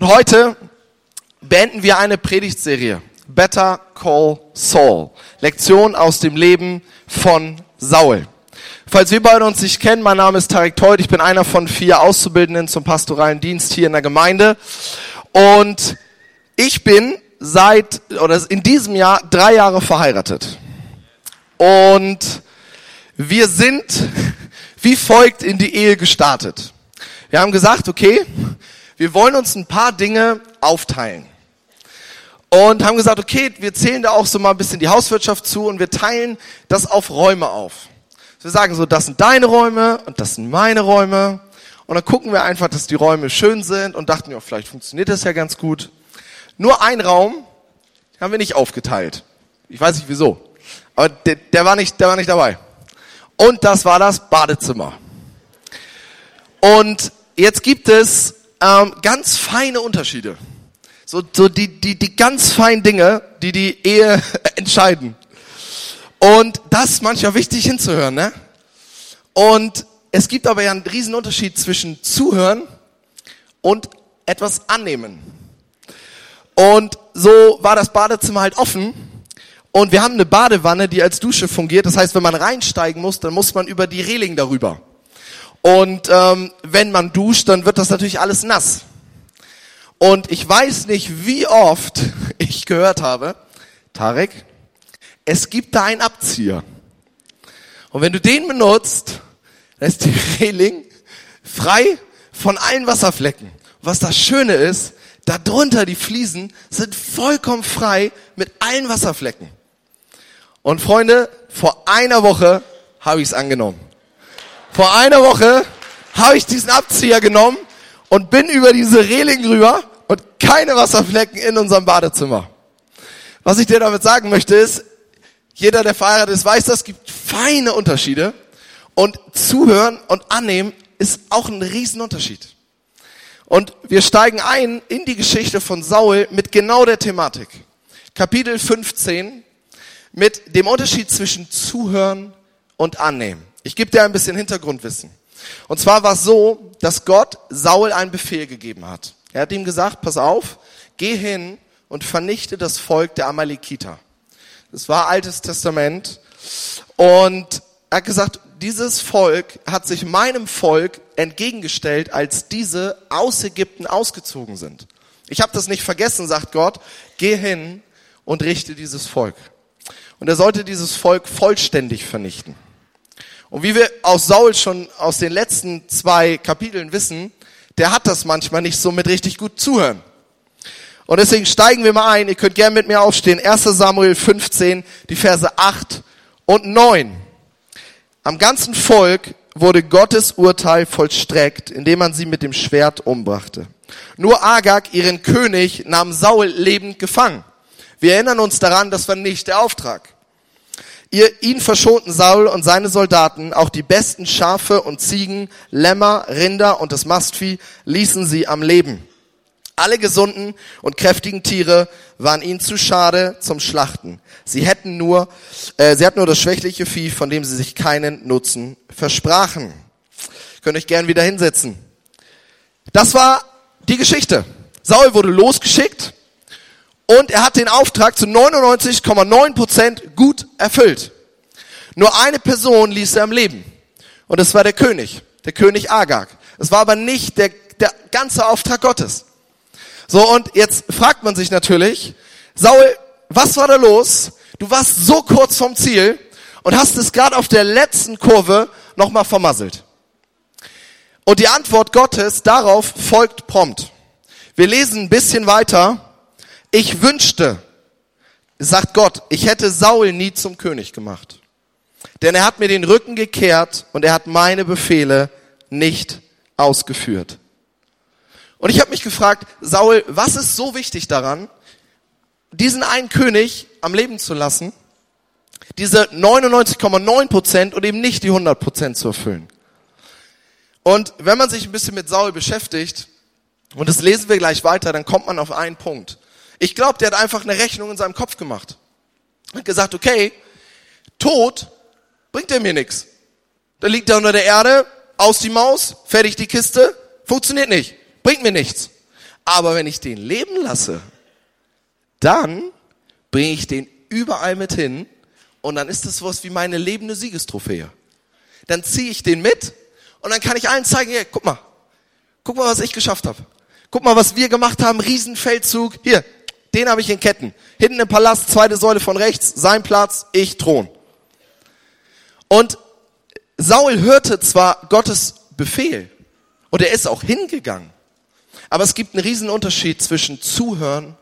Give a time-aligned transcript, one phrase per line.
[0.00, 0.56] Heute
[1.40, 3.02] beenden wir eine Predigtserie.
[3.26, 5.10] Better Call Saul.
[5.40, 8.28] Lektion aus dem Leben von Saul.
[8.86, 11.00] Falls wir beide uns nicht kennen, mein Name ist Tarek Teut.
[11.00, 14.56] Ich bin einer von vier Auszubildenden zum pastoralen Dienst hier in der Gemeinde.
[15.32, 15.96] Und
[16.54, 20.60] ich bin seit, oder in diesem Jahr drei Jahre verheiratet.
[21.56, 22.42] Und
[23.16, 23.84] wir sind
[24.80, 26.72] wie folgt in die Ehe gestartet.
[27.30, 28.24] Wir haben gesagt, okay,
[28.98, 31.24] wir wollen uns ein paar Dinge aufteilen.
[32.50, 35.66] Und haben gesagt, okay, wir zählen da auch so mal ein bisschen die Hauswirtschaft zu
[35.66, 37.88] und wir teilen das auf Räume auf.
[38.40, 41.40] Wir sagen so, das sind deine Räume und das sind meine Räume.
[41.86, 45.08] Und dann gucken wir einfach, dass die Räume schön sind und dachten, ja, vielleicht funktioniert
[45.08, 45.90] das ja ganz gut.
[46.56, 47.44] Nur ein Raum
[48.20, 49.24] haben wir nicht aufgeteilt.
[49.68, 50.40] Ich weiß nicht wieso.
[50.96, 52.58] Aber der, der, war, nicht, der war nicht dabei.
[53.36, 54.98] Und das war das Badezimmer.
[56.60, 60.36] Und jetzt gibt es ähm, ganz feine Unterschiede.
[61.04, 64.22] So, so die, die, die ganz feinen Dinge, die die Ehe
[64.56, 65.16] entscheiden.
[66.18, 68.32] Und das ist manchmal wichtig hinzuhören, ne?
[69.32, 72.64] Und es gibt aber ja einen riesen Unterschied zwischen zuhören
[73.60, 73.88] und
[74.26, 75.20] etwas annehmen.
[76.54, 78.94] Und so war das Badezimmer halt offen.
[79.70, 81.86] Und wir haben eine Badewanne, die als Dusche fungiert.
[81.86, 84.80] Das heißt, wenn man reinsteigen muss, dann muss man über die Reling darüber.
[85.62, 88.82] Und ähm, wenn man duscht, dann wird das natürlich alles nass.
[89.98, 92.00] Und ich weiß nicht, wie oft
[92.38, 93.34] ich gehört habe,
[93.92, 94.44] Tarek,
[95.24, 96.62] es gibt da einen Abzieher.
[97.90, 99.20] Und wenn du den benutzt,
[99.78, 100.84] dann ist die Reling
[101.42, 101.98] frei
[102.32, 103.50] von allen Wasserflecken.
[103.82, 109.48] Was das Schöne ist, darunter die Fliesen sind vollkommen frei mit allen Wasserflecken.
[110.62, 112.62] Und Freunde, vor einer Woche
[113.00, 113.80] habe ich es angenommen.
[114.78, 115.66] Vor einer Woche
[116.12, 117.58] habe ich diesen Abzieher genommen
[118.10, 122.48] und bin über diese Reling rüber und keine Wasserflecken in unserem Badezimmer.
[123.42, 124.84] Was ich dir damit sagen möchte ist,
[125.52, 128.32] jeder, der verheiratet ist, weiß, das gibt feine Unterschiede
[128.94, 132.46] und zuhören und annehmen ist auch ein Riesenunterschied.
[133.46, 137.48] Und wir steigen ein in die Geschichte von Saul mit genau der Thematik.
[138.14, 139.42] Kapitel 15
[140.12, 142.32] mit dem Unterschied zwischen zuhören
[142.76, 143.42] und annehmen.
[143.68, 145.10] Ich gebe dir ein bisschen Hintergrundwissen.
[145.66, 149.12] Und zwar war es so, dass Gott Saul einen Befehl gegeben hat.
[149.34, 150.58] Er hat ihm gesagt, pass auf,
[150.96, 151.58] geh hin
[151.90, 153.98] und vernichte das Volk der Amalekiter.
[154.72, 156.18] Das war Altes Testament.
[156.96, 163.86] Und er hat gesagt, dieses Volk hat sich meinem Volk entgegengestellt, als diese aus Ägypten
[163.86, 164.86] ausgezogen sind.
[165.28, 166.80] Ich habe das nicht vergessen, sagt Gott.
[167.18, 167.82] Geh hin
[168.24, 169.36] und richte dieses Volk.
[170.20, 172.54] Und er sollte dieses Volk vollständig vernichten.
[173.50, 177.32] Und wie wir aus Saul schon aus den letzten zwei Kapiteln wissen,
[177.78, 180.02] der hat das manchmal nicht so mit richtig gut zuhören.
[181.06, 182.28] Und deswegen steigen wir mal ein.
[182.28, 183.40] Ihr könnt gerne mit mir aufstehen.
[183.42, 186.02] 1 Samuel 15, die Verse 8
[186.44, 187.16] und 9.
[188.24, 193.66] Am ganzen Volk wurde Gottes Urteil vollstreckt, indem man sie mit dem Schwert umbrachte.
[194.18, 197.42] Nur Agag, ihren König, nahm Saul lebend gefangen.
[198.00, 200.10] Wir erinnern uns daran, das war nicht der Auftrag.
[201.10, 206.80] Ihr, ihn verschonten Saul und seine Soldaten, auch die besten Schafe und Ziegen, Lämmer, Rinder
[206.80, 209.06] und das Mastvieh ließen sie am Leben.
[209.74, 214.20] Alle gesunden und kräftigen Tiere waren ihnen zu schade zum Schlachten.
[214.44, 215.28] Sie hätten nur,
[215.76, 219.72] äh, sie hatten nur das schwächliche Vieh, von dem sie sich keinen Nutzen versprachen.
[220.62, 221.78] Könnt euch gern wieder hinsetzen.
[222.92, 223.44] Das war
[223.88, 224.44] die Geschichte.
[224.82, 226.12] Saul wurde losgeschickt
[227.08, 231.10] und er hat den Auftrag zu 99,9 Prozent gut erfüllt.
[231.96, 233.64] Nur eine Person ließ er am Leben.
[234.26, 236.28] Und das war der König, der König Agag.
[236.58, 237.48] Es war aber nicht der,
[237.80, 239.24] der ganze Auftrag Gottes.
[240.06, 242.14] So, und jetzt fragt man sich natürlich,
[242.54, 242.96] Saul,
[243.30, 244.32] was war da los?
[244.58, 246.18] Du warst so kurz vom Ziel
[246.62, 249.84] und hast es gerade auf der letzten Kurve nochmal vermasselt.
[251.24, 253.92] Und die Antwort Gottes darauf folgt prompt.
[254.56, 256.07] Wir lesen ein bisschen weiter
[256.70, 257.58] ich wünschte,
[258.58, 261.40] sagt Gott, ich hätte Saul nie zum König gemacht.
[262.22, 265.30] Denn er hat mir den Rücken gekehrt und er hat meine Befehle
[265.70, 266.20] nicht
[266.56, 267.38] ausgeführt.
[268.58, 271.48] Und ich habe mich gefragt, Saul, was ist so wichtig daran,
[272.50, 274.72] diesen einen König am Leben zu lassen,
[275.76, 279.48] diese 99,9 Prozent und eben nicht die 100 Prozent zu erfüllen?
[280.82, 283.08] Und wenn man sich ein bisschen mit Saul beschäftigt,
[283.76, 286.18] und das lesen wir gleich weiter, dann kommt man auf einen Punkt.
[286.58, 288.76] Ich glaube, der hat einfach eine Rechnung in seinem Kopf gemacht.
[289.54, 290.32] Hat gesagt, okay,
[291.18, 291.68] Tod
[292.32, 293.06] bringt er mir nichts.
[293.80, 298.42] Da liegt er unter der Erde, aus die Maus, fertig die Kiste, funktioniert nicht, bringt
[298.42, 298.90] mir nichts.
[299.44, 301.00] Aber wenn ich den leben lasse,
[302.20, 302.70] dann
[303.30, 305.06] bringe ich den überall mit hin
[305.60, 307.90] und dann ist das was wie meine lebende Siegestrophäe.
[308.66, 309.72] Dann ziehe ich den mit
[310.20, 311.58] und dann kann ich allen zeigen, hier, guck mal,
[312.44, 313.44] guck mal, was ich geschafft habe.
[313.90, 315.94] Guck mal, was wir gemacht haben, Riesenfeldzug.
[316.02, 316.24] Hier,
[316.74, 317.54] den habe ich in Ketten.
[317.78, 320.88] Hinten im Palast, zweite Säule von rechts, sein Platz, ich Thron.
[322.48, 322.78] Und
[323.56, 326.10] Saul hörte zwar Gottes Befehl
[326.70, 327.90] und er ist auch hingegangen,
[328.70, 331.16] aber es gibt einen riesen Unterschied zwischen Zuhören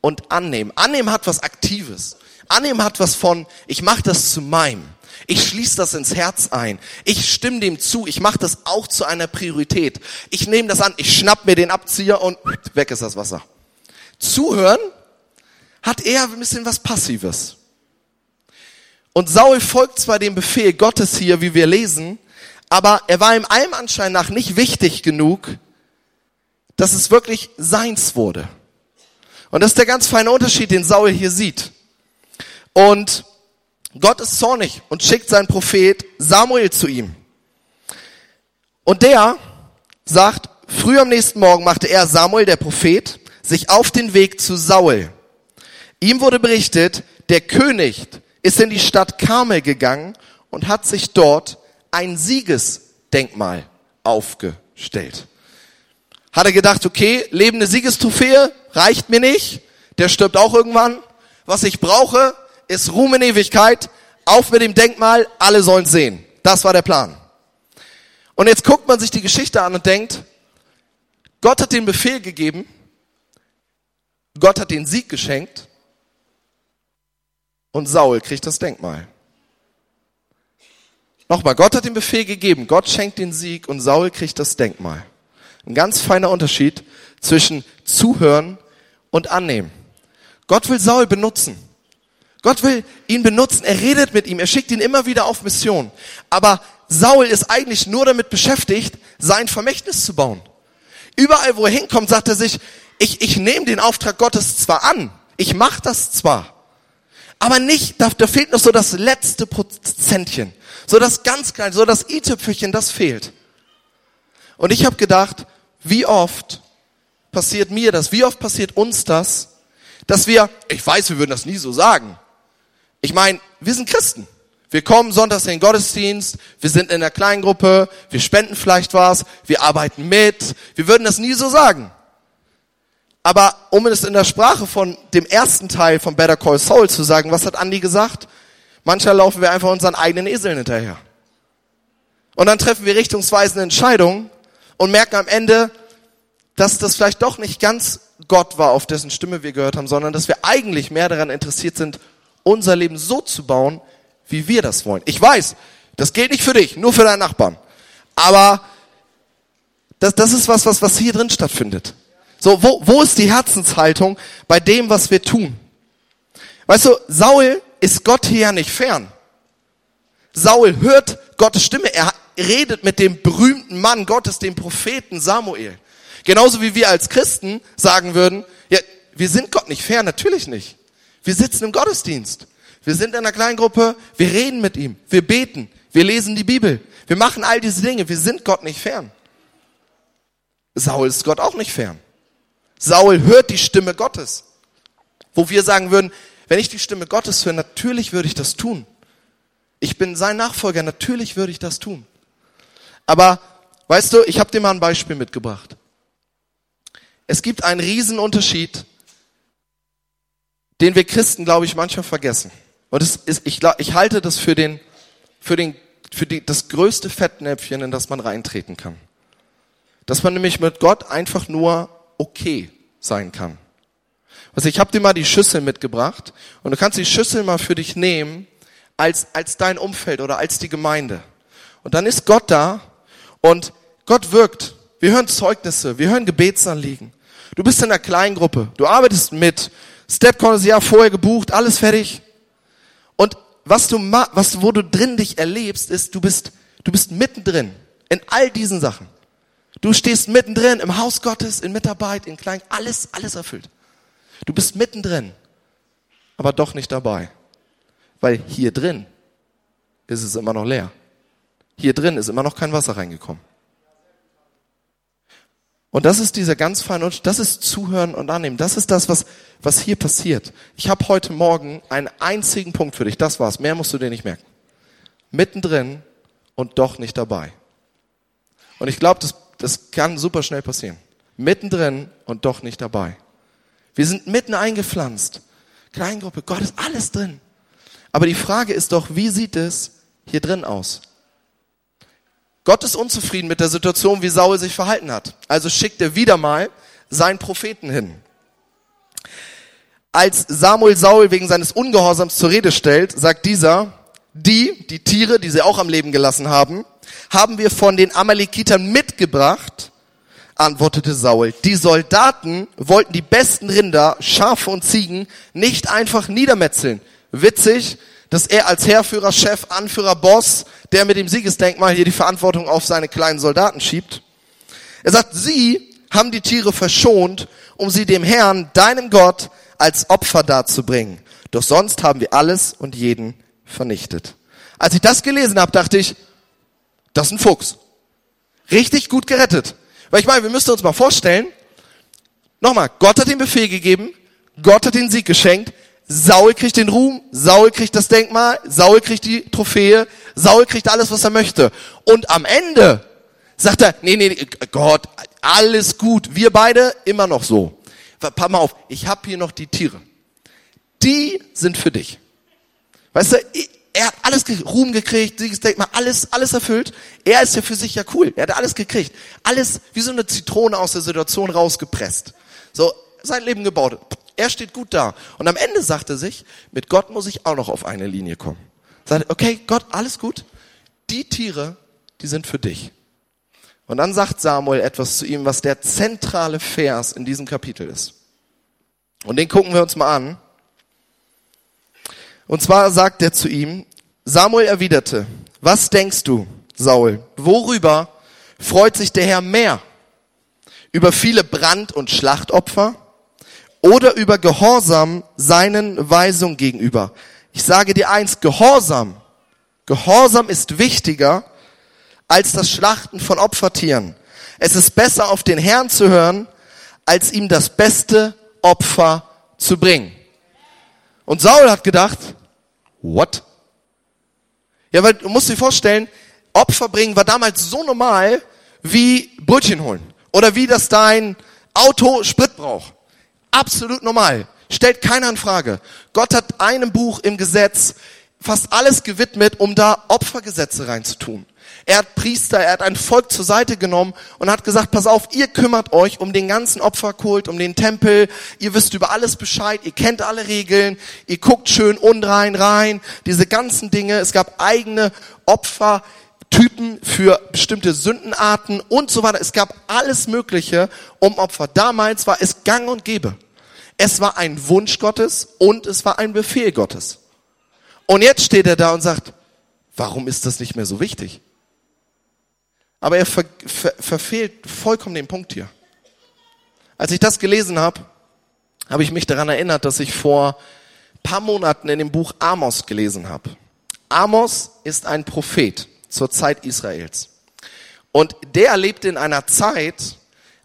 [0.00, 0.72] und Annehmen.
[0.76, 2.16] Annehmen hat was Aktives.
[2.48, 4.88] Annehmen hat was von, ich mache das zu meinem.
[5.26, 6.78] Ich schließe das ins Herz ein.
[7.04, 8.06] Ich stimme dem zu.
[8.06, 10.00] Ich mache das auch zu einer Priorität.
[10.30, 10.94] Ich nehme das an.
[10.96, 12.38] Ich schnapp mir den Abzieher und
[12.74, 13.42] weg ist das Wasser.
[14.18, 14.80] Zuhören
[15.82, 17.56] hat eher ein bisschen was Passives.
[19.12, 22.18] Und Saul folgt zwar dem Befehl Gottes hier, wie wir lesen,
[22.68, 25.48] aber er war ihm allem Anschein nach nicht wichtig genug,
[26.76, 28.48] dass es wirklich seins wurde.
[29.50, 31.72] Und das ist der ganz feine Unterschied, den Saul hier sieht.
[32.72, 33.24] Und
[33.98, 37.14] Gott ist zornig und schickt seinen Prophet Samuel zu ihm.
[38.84, 39.36] Und der
[40.04, 43.18] sagt, früh am nächsten Morgen machte er, Samuel, der Prophet,
[43.48, 45.10] sich auf den Weg zu Saul.
[46.00, 48.06] Ihm wurde berichtet, der König
[48.42, 50.16] ist in die Stadt Karmel gegangen
[50.50, 51.58] und hat sich dort
[51.90, 53.66] ein Siegesdenkmal
[54.04, 55.26] aufgestellt.
[56.32, 59.62] Hat er gedacht, okay, lebende Siegestrophäe reicht mir nicht,
[59.96, 60.98] der stirbt auch irgendwann.
[61.46, 62.34] Was ich brauche,
[62.68, 63.90] ist Ruhm in Ewigkeit,
[64.24, 66.24] auf mit dem Denkmal, alle sollen sehen.
[66.42, 67.16] Das war der Plan.
[68.34, 70.22] Und jetzt guckt man sich die Geschichte an und denkt,
[71.40, 72.66] Gott hat den Befehl gegeben,
[74.38, 75.68] Gott hat den Sieg geschenkt
[77.72, 79.06] und Saul kriegt das Denkmal.
[81.28, 85.04] Nochmal, Gott hat den Befehl gegeben, Gott schenkt den Sieg und Saul kriegt das Denkmal.
[85.66, 86.82] Ein ganz feiner Unterschied
[87.20, 88.58] zwischen Zuhören
[89.10, 89.70] und Annehmen.
[90.46, 91.58] Gott will Saul benutzen.
[92.42, 93.64] Gott will ihn benutzen.
[93.64, 94.38] Er redet mit ihm.
[94.38, 95.90] Er schickt ihn immer wieder auf Mission.
[96.30, 100.40] Aber Saul ist eigentlich nur damit beschäftigt, sein Vermächtnis zu bauen.
[101.16, 102.60] Überall, wo er hinkommt, sagt er sich,
[102.98, 106.54] ich, ich nehme den Auftrag Gottes zwar an, ich mache das zwar,
[107.38, 110.52] aber nicht, da, da fehlt noch so das letzte Prozentchen,
[110.86, 113.32] so das ganz kleine, so das i-Tüpfelchen, das fehlt.
[114.56, 115.46] Und ich habe gedacht,
[115.84, 116.60] wie oft
[117.30, 119.50] passiert mir das, wie oft passiert uns das,
[120.06, 122.18] dass wir, ich weiß, wir würden das nie so sagen,
[123.00, 124.26] ich meine, wir sind Christen.
[124.70, 129.24] Wir kommen sonntags in den Gottesdienst, wir sind in der Kleingruppe, wir spenden vielleicht was,
[129.46, 130.54] wir arbeiten mit.
[130.74, 131.90] Wir würden das nie so sagen.
[133.28, 137.02] Aber um es in der Sprache von dem ersten Teil von Better Call Saul zu
[137.02, 138.26] sagen, was hat Andi gesagt?
[138.84, 140.96] Manchmal laufen wir einfach unseren eigenen Eseln hinterher.
[142.36, 144.30] Und dann treffen wir richtungsweisende Entscheidungen
[144.78, 145.70] und merken am Ende,
[146.56, 150.14] dass das vielleicht doch nicht ganz Gott war, auf dessen Stimme wir gehört haben, sondern
[150.14, 152.00] dass wir eigentlich mehr daran interessiert sind,
[152.44, 153.82] unser Leben so zu bauen,
[154.26, 155.02] wie wir das wollen.
[155.04, 155.54] Ich weiß,
[155.96, 157.58] das gilt nicht für dich, nur für deinen Nachbarn.
[158.16, 158.62] Aber
[159.98, 161.92] das, das ist was, was, was hier drin stattfindet.
[162.38, 165.58] So, wo, wo ist die Herzenshaltung bei dem, was wir tun?
[166.66, 169.08] Weißt du, Saul ist Gott hier ja nicht fern.
[170.32, 171.92] Saul hört Gottes Stimme.
[171.92, 175.76] Er redet mit dem berühmten Mann Gottes, dem Propheten Samuel.
[176.24, 178.78] Genauso wie wir als Christen sagen würden, ja,
[179.14, 180.76] wir sind Gott nicht fern, natürlich nicht.
[181.24, 182.46] Wir sitzen im Gottesdienst.
[182.84, 186.80] Wir sind in einer Kleingruppe, wir reden mit ihm, wir beten, wir lesen die Bibel,
[187.06, 189.10] wir machen all diese Dinge, wir sind Gott nicht fern.
[190.74, 191.98] Saul ist Gott auch nicht fern.
[192.78, 194.44] Saul hört die Stimme Gottes.
[195.34, 196.12] Wo wir sagen würden,
[196.48, 198.86] wenn ich die Stimme Gottes höre, natürlich würde ich das tun.
[199.80, 202.06] Ich bin sein Nachfolger, natürlich würde ich das tun.
[203.06, 203.40] Aber
[203.86, 205.76] weißt du, ich habe dir mal ein Beispiel mitgebracht.
[207.26, 208.84] Es gibt einen riesen Unterschied,
[210.80, 212.50] den wir Christen, glaube ich, manchmal vergessen.
[212.90, 214.80] Und es ist, ich, ich halte das für den,
[215.40, 215.76] für den,
[216.12, 218.96] für die, das größte Fettnäpfchen, in das man reintreten kann.
[220.06, 222.70] Dass man nämlich mit Gott einfach nur okay
[223.00, 223.58] sein kann.
[224.54, 226.32] Also ich habe dir mal die Schüssel mitgebracht
[226.62, 228.46] und du kannst die Schüssel mal für dich nehmen
[228.96, 231.22] als, als dein Umfeld oder als die Gemeinde.
[231.84, 232.80] Und dann ist Gott da
[233.40, 233.72] und
[234.04, 234.74] Gott wirkt.
[235.00, 237.12] Wir hören Zeugnisse, wir hören Gebetsanliegen.
[237.54, 239.70] Du bist in einer Kleingruppe, du arbeitest mit.
[240.10, 242.22] Stepcon ist ja vorher gebucht, alles fertig.
[243.16, 243.98] Und was du,
[244.32, 246.52] was, wo du drin dich erlebst, ist, du bist,
[246.84, 247.74] du bist mittendrin
[248.08, 249.06] in all diesen Sachen.
[249.80, 253.68] Du stehst mittendrin im Haus Gottes, in Mitarbeit, in Klein, alles, alles erfüllt.
[254.44, 255.32] Du bist mittendrin,
[256.36, 257.30] aber doch nicht dabei.
[258.20, 259.06] Weil hier drin
[260.06, 260.90] ist es immer noch leer.
[261.76, 263.40] Hier drin ist immer noch kein Wasser reingekommen.
[265.90, 267.26] Und das ist dieser ganz feine Unterschied.
[267.26, 268.56] Das ist Zuhören und Annehmen.
[268.56, 269.24] Das ist das, was,
[269.62, 270.52] was hier passiert.
[270.76, 273.16] Ich habe heute Morgen einen einzigen Punkt für dich.
[273.16, 273.58] Das war's.
[273.58, 274.44] Mehr musst du dir nicht merken.
[275.30, 276.02] Mittendrin
[276.54, 277.52] und doch nicht dabei.
[278.78, 280.96] Und ich glaube, das, das kann super schnell passieren.
[281.36, 283.16] Mittendrin und doch nicht dabei.
[283.94, 285.42] Wir sind mitten eingepflanzt.
[285.92, 287.40] Kleingruppe, Gott ist alles drin.
[288.12, 289.92] Aber die Frage ist doch, wie sieht es
[290.26, 291.02] hier drin aus?
[292.64, 295.34] Gott ist unzufrieden mit der Situation, wie Saul sich verhalten hat.
[295.48, 296.70] Also schickt er wieder mal
[297.08, 298.14] seinen Propheten hin.
[300.12, 303.92] Als Samuel Saul wegen seines Ungehorsams zur Rede stellt, sagt dieser,
[304.34, 306.84] die, die Tiere, die sie auch am Leben gelassen haben,
[307.30, 309.92] haben wir von den Amalekitern mitgebracht,
[310.54, 311.54] antwortete Saul.
[311.64, 317.00] Die Soldaten wollten die besten Rinder, Schafe und Ziegen nicht einfach niedermetzeln.
[317.30, 317.98] Witzig,
[318.30, 322.84] dass er als Heerführer, Chef, Anführer, Boss, der mit dem Siegesdenkmal hier die Verantwortung auf
[322.84, 324.22] seine kleinen Soldaten schiebt.
[325.02, 330.42] Er sagt, sie haben die Tiere verschont, um sie dem Herrn, deinem Gott, als Opfer
[330.42, 331.20] darzubringen.
[331.50, 333.34] Doch sonst haben wir alles und jeden
[333.64, 334.34] vernichtet.
[334.78, 336.16] Als ich das gelesen habe, dachte ich,
[337.18, 337.76] das ist ein Fuchs.
[338.70, 339.74] Richtig gut gerettet.
[340.10, 341.48] Weil ich meine, wir müssen uns mal vorstellen,
[342.60, 344.14] nochmal, Gott hat den Befehl gegeben,
[344.62, 345.72] Gott hat den Sieg geschenkt,
[346.06, 350.06] Saul kriegt den Ruhm, Saul kriegt das Denkmal, Saul kriegt die Trophäe,
[350.36, 351.72] Saul kriegt alles, was er möchte.
[352.04, 353.04] Und am Ende
[353.56, 354.36] sagt er, nee, nee,
[354.70, 355.08] Gott,
[355.40, 357.76] alles gut, wir beide immer noch so.
[358.20, 360.00] Pass mal auf, ich habe hier noch die Tiere.
[361.02, 362.20] Die sind für dich.
[363.12, 363.38] Weißt du,
[363.92, 366.92] er hat alles Ruhm gekriegt, Siegesdenkmal, alles, alles erfüllt.
[367.24, 368.32] Er ist ja für sich ja cool.
[368.36, 369.14] Er hat alles gekriegt.
[369.42, 372.34] Alles wie so eine Zitrone aus der Situation rausgepresst.
[372.72, 372.92] So,
[373.22, 373.98] sein Leben gebaut.
[374.36, 375.14] Er steht gut da.
[375.38, 378.36] Und am Ende sagt er sich, mit Gott muss ich auch noch auf eine Linie
[378.36, 378.58] kommen.
[379.04, 380.44] Sagt, okay, Gott, alles gut.
[381.10, 381.76] Die Tiere,
[382.20, 382.92] die sind für dich.
[383.86, 388.14] Und dann sagt Samuel etwas zu ihm, was der zentrale Vers in diesem Kapitel ist.
[389.24, 390.38] Und den gucken wir uns mal an.
[392.48, 393.84] Und zwar sagt er zu ihm,
[394.24, 395.26] Samuel erwiderte,
[395.60, 398.08] was denkst du, Saul, worüber
[398.58, 399.80] freut sich der Herr mehr?
[400.90, 402.94] Über viele Brand- und Schlachtopfer
[403.82, 407.12] oder über Gehorsam seinen Weisungen gegenüber.
[407.52, 409.20] Ich sage dir eins, Gehorsam,
[409.84, 411.44] Gehorsam ist wichtiger
[412.28, 414.14] als das Schlachten von Opfertieren.
[414.58, 416.48] Es ist besser auf den Herrn zu hören,
[417.04, 419.28] als ihm das beste Opfer
[419.58, 420.12] zu bringen.
[421.26, 422.18] Und Saul hat gedacht,
[423.02, 423.42] what?
[424.92, 426.08] Ja, weil du musst dir vorstellen,
[426.52, 428.42] Opfer bringen war damals so normal
[428.82, 430.02] wie Brötchen holen.
[430.32, 431.36] Oder wie das dein
[431.74, 432.92] Auto Sprit braucht.
[433.50, 434.46] Absolut normal.
[434.70, 435.80] Stellt keiner in Frage.
[436.12, 437.94] Gott hat einem Buch im Gesetz
[438.40, 441.46] fast alles gewidmet, um da Opfergesetze reinzutun.
[441.88, 445.28] Er hat Priester, er hat ein Volk zur Seite genommen und hat gesagt, pass auf,
[445.32, 448.28] ihr kümmert euch um den ganzen Opferkult, um den Tempel,
[448.58, 453.46] ihr wisst über alles Bescheid, ihr kennt alle Regeln, ihr guckt schön unrein rein, diese
[453.46, 454.18] ganzen Dinge.
[454.18, 455.12] Es gab eigene
[455.46, 459.40] Opfertypen für bestimmte Sündenarten und so weiter.
[459.40, 460.90] Es gab alles Mögliche
[461.20, 461.68] um Opfer.
[461.68, 463.34] Damals war es gang und gäbe.
[463.96, 467.20] Es war ein Wunsch Gottes und es war ein Befehl Gottes.
[468.04, 469.32] Und jetzt steht er da und sagt,
[469.96, 471.40] warum ist das nicht mehr so wichtig?
[473.00, 475.68] Aber er ver ver verfehlt vollkommen den Punkt hier.
[476.96, 478.00] Als ich das gelesen habe,
[478.88, 480.58] habe ich mich daran erinnert, dass ich vor
[481.22, 483.50] paar Monaten in dem Buch Amos gelesen habe.
[484.08, 487.28] Amos ist ein Prophet zur Zeit Israels.
[488.12, 490.16] Und der lebte in einer Zeit,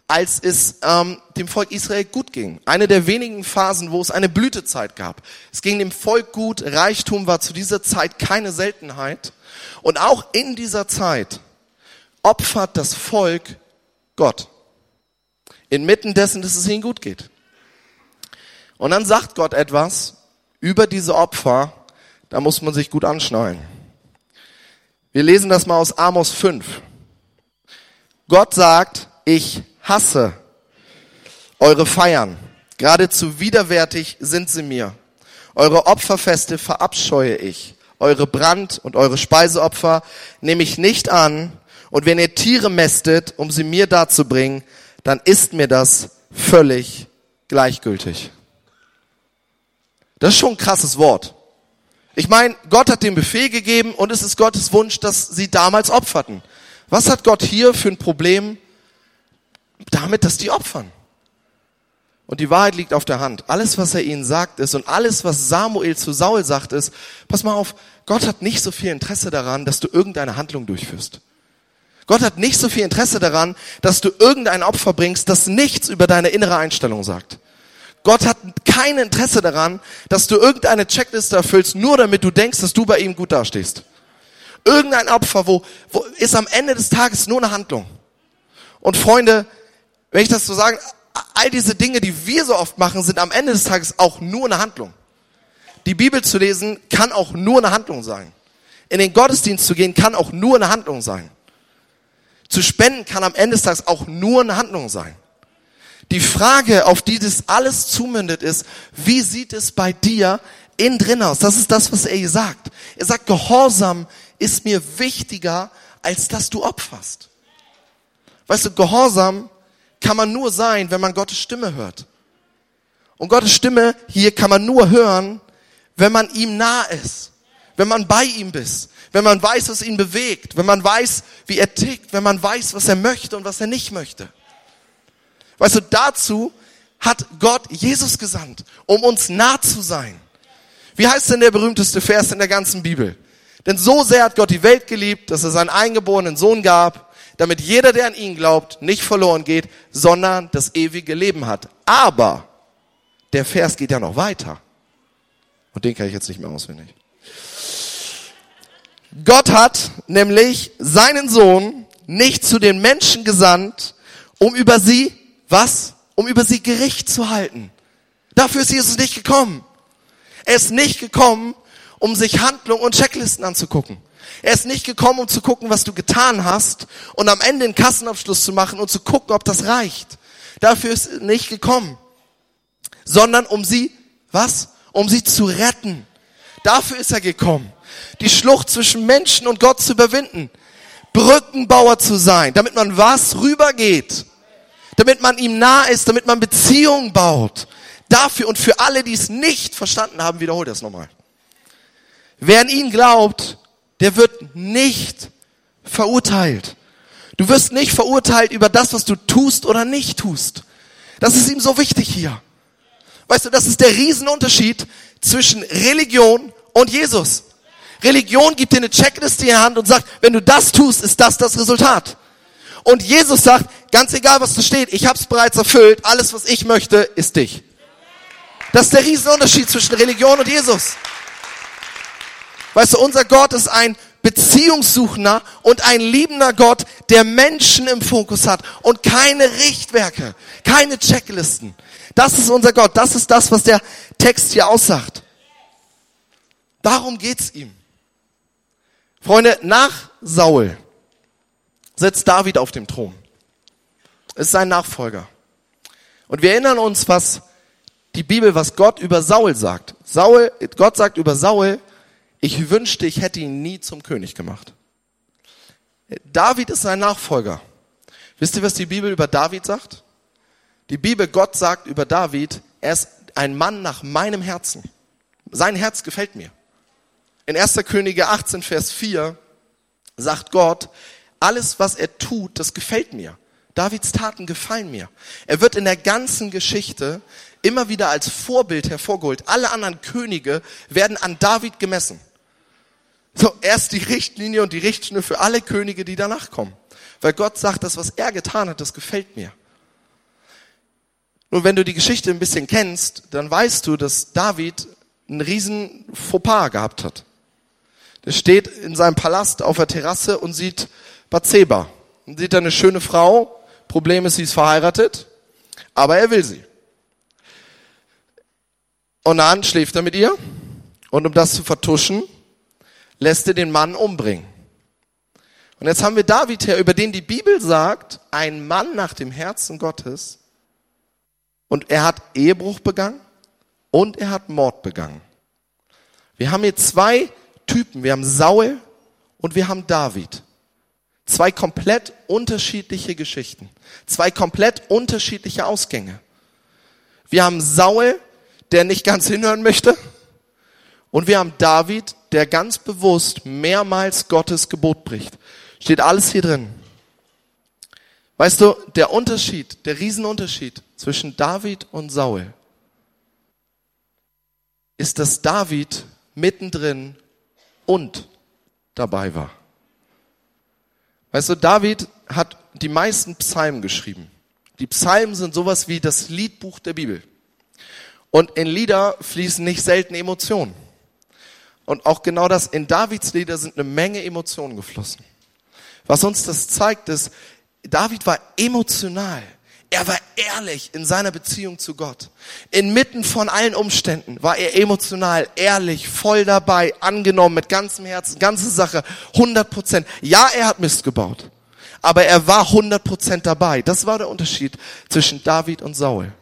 [0.08, 2.60] als es ähm, dem Volk Israel gut ging.
[2.64, 5.22] Eine der wenigen Phasen, wo es eine Blütezeit gab.
[5.52, 9.32] Es ging dem Volk gut, Reichtum war zu dieser Zeit keine Seltenheit.
[9.82, 11.40] Und auch in dieser Zeit
[12.24, 13.56] opfert das Volk
[14.16, 14.48] Gott.
[15.68, 17.30] Inmitten dessen, dass es ihnen gut geht.
[18.76, 20.16] Und dann sagt Gott etwas
[20.60, 21.72] über diese Opfer,
[22.28, 23.60] da muss man sich gut anschnallen.
[25.12, 26.82] Wir lesen das mal aus Amos 5.
[28.28, 30.32] Gott sagt, ich hasse
[31.60, 32.36] eure Feiern.
[32.78, 34.94] Geradezu widerwärtig sind sie mir.
[35.54, 37.76] Eure Opferfeste verabscheue ich.
[38.00, 40.02] Eure Brand- und eure Speiseopfer
[40.40, 41.52] nehme ich nicht an.
[41.94, 44.64] Und wenn ihr Tiere mästet, um sie mir darzubringen,
[45.04, 47.06] dann ist mir das völlig
[47.46, 48.32] gleichgültig.
[50.18, 51.36] Das ist schon ein krasses Wort.
[52.16, 55.88] Ich meine, Gott hat den Befehl gegeben und es ist Gottes Wunsch, dass sie damals
[55.88, 56.42] opferten.
[56.88, 58.58] Was hat Gott hier für ein Problem
[59.92, 60.90] damit, dass die opfern.
[62.26, 63.48] Und die Wahrheit liegt auf der Hand.
[63.48, 66.92] Alles, was er ihnen sagt, ist und alles, was Samuel zu Saul sagt, ist,
[67.28, 71.20] pass mal auf, Gott hat nicht so viel Interesse daran, dass du irgendeine Handlung durchführst.
[72.06, 76.06] Gott hat nicht so viel Interesse daran, dass du irgendein Opfer bringst, das nichts über
[76.06, 77.38] deine innere Einstellung sagt.
[78.02, 79.80] Gott hat kein Interesse daran,
[80.10, 83.82] dass du irgendeine Checkliste erfüllst, nur damit du denkst, dass du bei ihm gut dastehst.
[84.66, 87.86] Irgendein Opfer, wo, wo ist am Ende des Tages nur eine Handlung.
[88.80, 89.46] Und Freunde,
[90.10, 90.78] wenn ich das so sagen,
[91.32, 94.44] all diese Dinge, die wir so oft machen, sind am Ende des Tages auch nur
[94.44, 94.92] eine Handlung.
[95.86, 98.32] Die Bibel zu lesen kann auch nur eine Handlung sein.
[98.90, 101.30] In den Gottesdienst zu gehen kann auch nur eine Handlung sein.
[102.54, 105.16] Zu spenden kann am Ende des Tages auch nur eine Handlung sein.
[106.12, 110.38] Die Frage, auf die das alles zumündet, ist, wie sieht es bei dir
[110.76, 111.40] innen drin aus?
[111.40, 112.70] Das ist das, was er sagt.
[112.94, 114.06] Er sagt, Gehorsam
[114.38, 117.28] ist mir wichtiger, als dass du opferst.
[118.46, 119.50] Weißt du, Gehorsam
[120.00, 122.06] kann man nur sein, wenn man Gottes Stimme hört.
[123.16, 125.40] Und Gottes Stimme hier kann man nur hören,
[125.96, 127.32] wenn man ihm nah ist,
[127.76, 131.58] wenn man bei ihm ist, wenn man weiß, was ihn bewegt, wenn man weiß, wie
[131.58, 134.28] er tickt, wenn man weiß, was er möchte und was er nicht möchte.
[135.58, 136.52] Weißt du, dazu
[137.00, 140.18] hat Gott Jesus gesandt, um uns nah zu sein.
[140.96, 143.16] Wie heißt denn der berühmteste Vers in der ganzen Bibel?
[143.66, 147.60] Denn so sehr hat Gott die Welt geliebt, dass er seinen eingeborenen Sohn gab, damit
[147.60, 151.68] jeder, der an ihn glaubt, nicht verloren geht, sondern das ewige Leben hat.
[151.84, 152.48] Aber
[153.32, 154.60] der Vers geht ja noch weiter.
[155.72, 156.94] Und den kann ich jetzt nicht mehr auswendig.
[159.22, 163.94] Gott hat nämlich seinen Sohn nicht zu den Menschen gesandt,
[164.38, 165.12] um über sie,
[165.48, 165.94] was?
[166.16, 167.70] Um über sie Gericht zu halten.
[168.34, 169.64] Dafür ist Jesus nicht gekommen.
[170.44, 171.54] Er ist nicht gekommen,
[172.00, 173.98] um sich Handlungen und Checklisten anzugucken.
[174.42, 177.74] Er ist nicht gekommen, um zu gucken, was du getan hast und am Ende den
[177.74, 180.18] Kassenabschluss zu machen und zu gucken, ob das reicht.
[180.60, 181.96] Dafür ist er nicht gekommen.
[183.04, 183.92] Sondern um sie,
[184.32, 184.70] was?
[184.92, 186.06] Um sie zu retten.
[186.62, 187.72] Dafür ist er gekommen.
[188.20, 190.50] Die Schlucht zwischen Menschen und Gott zu überwinden.
[191.12, 194.26] Brückenbauer zu sein, damit man was rübergeht.
[194.96, 197.66] Damit man ihm nah ist, damit man Beziehungen baut.
[198.08, 201.08] Dafür und für alle, die es nicht verstanden haben, wiederholt das nochmal.
[202.38, 203.58] Wer an ihn glaubt,
[204.00, 205.30] der wird nicht
[205.82, 206.76] verurteilt.
[207.36, 210.64] Du wirst nicht verurteilt über das, was du tust oder nicht tust.
[211.20, 212.40] Das ist ihm so wichtig hier.
[213.28, 214.86] Weißt du, das ist der Riesenunterschied
[215.20, 217.44] zwischen Religion und Jesus.
[218.04, 221.18] Religion gibt dir eine Checkliste in die Hand und sagt, wenn du das tust, ist
[221.18, 222.16] das das Resultat.
[222.84, 226.44] Und Jesus sagt, ganz egal was da steht, ich habe es bereits erfüllt, alles was
[226.44, 227.62] ich möchte, ist dich.
[228.72, 230.96] Das ist der Riesenunterschied zwischen Religion und Jesus.
[232.74, 238.46] Weißt du, unser Gott ist ein Beziehungssuchender und ein liebender Gott, der Menschen im Fokus
[238.46, 241.74] hat und keine Richtwerke, keine Checklisten.
[242.14, 242.96] Das ist unser Gott.
[242.96, 243.80] Das ist das, was der
[244.18, 245.22] Text hier aussagt.
[246.82, 247.74] Darum geht's ihm.
[249.24, 250.76] Freunde, nach Saul
[251.96, 253.14] sitzt David auf dem Thron.
[254.34, 255.26] Ist sein Nachfolger.
[256.28, 257.40] Und wir erinnern uns, was
[258.14, 259.94] die Bibel, was Gott über Saul sagt.
[260.04, 261.80] Saul, Gott sagt über Saul,
[262.40, 264.74] ich wünschte, ich hätte ihn nie zum König gemacht.
[266.24, 267.62] David ist sein Nachfolger.
[268.38, 270.04] Wisst ihr, was die Bibel über David sagt?
[270.90, 274.82] Die Bibel, Gott sagt über David, er ist ein Mann nach meinem Herzen.
[275.50, 276.50] Sein Herz gefällt mir.
[277.46, 277.74] In 1.
[277.84, 279.36] Könige 18, Vers 4
[280.16, 280.88] sagt Gott,
[281.40, 283.38] alles, was er tut, das gefällt mir.
[283.74, 285.10] Davids Taten gefallen mir.
[285.46, 287.20] Er wird in der ganzen Geschichte
[287.60, 289.48] immer wieder als Vorbild hervorgeholt.
[289.48, 292.20] Alle anderen Könige werden an David gemessen.
[293.34, 296.72] So, erst die Richtlinie und die Richtschnur für alle Könige, die danach kommen.
[297.20, 299.52] Weil Gott sagt, das, was er getan hat, das gefällt mir.
[301.50, 304.86] Nun, wenn du die Geschichte ein bisschen kennst, dann weißt du, dass David
[305.28, 307.24] einen riesen Fauxpas gehabt hat.
[308.24, 310.88] Er steht in seinem Palast auf der Terrasse und sieht
[311.30, 311.88] Bathseba.
[312.26, 313.60] Und sieht da eine schöne Frau.
[313.86, 315.26] Problem ist, sie ist verheiratet.
[315.94, 316.64] Aber er will sie.
[319.22, 320.34] Und dann schläft er mit ihr.
[321.10, 322.22] Und um das zu vertuschen,
[323.18, 324.46] lässt er den Mann umbringen.
[325.80, 329.30] Und jetzt haben wir David her, über den die Bibel sagt, ein Mann nach dem
[329.30, 330.38] Herzen Gottes.
[331.68, 333.20] Und er hat Ehebruch begangen
[333.90, 335.20] und er hat Mord begangen.
[336.36, 337.28] Wir haben hier zwei
[337.66, 338.02] Typen.
[338.02, 338.78] Wir haben Saul
[339.38, 340.42] und wir haben David.
[341.26, 343.70] Zwei komplett unterschiedliche Geschichten.
[344.06, 346.20] Zwei komplett unterschiedliche Ausgänge.
[347.30, 348.20] Wir haben Saul,
[348.72, 349.96] der nicht ganz hinhören möchte.
[351.10, 355.38] Und wir haben David, der ganz bewusst mehrmals Gottes Gebot bricht.
[355.78, 356.68] Steht alles hier drin.
[358.36, 362.52] Weißt du, der Unterschied, der Riesenunterschied zwischen David und Saul
[364.96, 367.16] ist, dass David mittendrin
[367.86, 368.28] und
[368.94, 369.50] dabei war.
[371.32, 374.30] Weißt du, David hat die meisten Psalmen geschrieben.
[374.78, 377.22] Die Psalmen sind sowas wie das Liedbuch der Bibel.
[378.30, 380.74] Und in Lieder fließen nicht selten Emotionen.
[381.84, 385.24] Und auch genau das, in Davids Lieder sind eine Menge Emotionen geflossen.
[386.06, 387.30] Was uns das zeigt, ist,
[387.82, 389.42] David war emotional.
[389.94, 392.30] Er war ehrlich in seiner Beziehung zu Gott.
[392.72, 398.70] Inmitten von allen Umständen war er emotional, ehrlich, voll dabei, angenommen, mit ganzem Herzen, ganze
[398.70, 399.04] Sache,
[399.34, 400.06] 100 Prozent.
[400.20, 401.48] Ja, er hat Mist gebaut,
[402.02, 403.82] aber er war 100 Prozent dabei.
[403.82, 404.76] Das war der Unterschied
[405.08, 406.32] zwischen David und Saul.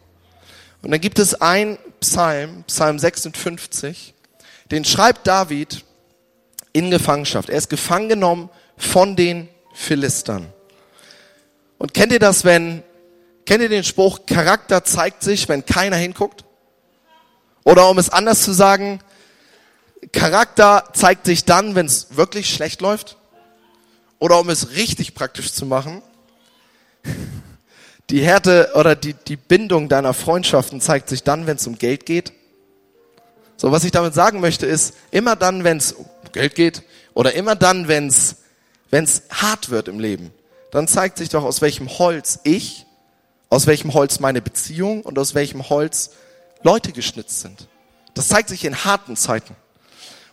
[0.81, 4.15] Und dann gibt es ein Psalm, Psalm 56,
[4.71, 5.85] den schreibt David
[6.71, 7.49] in Gefangenschaft.
[7.49, 10.51] Er ist gefangen genommen von den Philistern.
[11.77, 12.81] Und kennt ihr das, wenn,
[13.45, 16.43] kennt ihr den Spruch, Charakter zeigt sich, wenn keiner hinguckt?
[17.63, 18.99] Oder um es anders zu sagen,
[20.11, 23.17] Charakter zeigt sich dann, wenn es wirklich schlecht läuft?
[24.19, 26.01] Oder um es richtig praktisch zu machen,
[28.09, 32.05] die Härte oder die, die Bindung deiner Freundschaften zeigt sich dann, wenn es um Geld
[32.05, 32.33] geht.
[33.57, 37.33] So, was ich damit sagen möchte, ist, immer dann, wenn es um Geld geht, oder
[37.33, 38.35] immer dann, wenn es
[39.29, 40.31] hart wird im Leben,
[40.71, 42.82] dann zeigt sich doch, aus welchem Holz ich,
[43.53, 46.09] aus welchem Holz meine Beziehung und aus welchem Holz
[46.63, 47.67] Leute geschnitzt sind.
[48.15, 49.55] Das zeigt sich in harten Zeiten.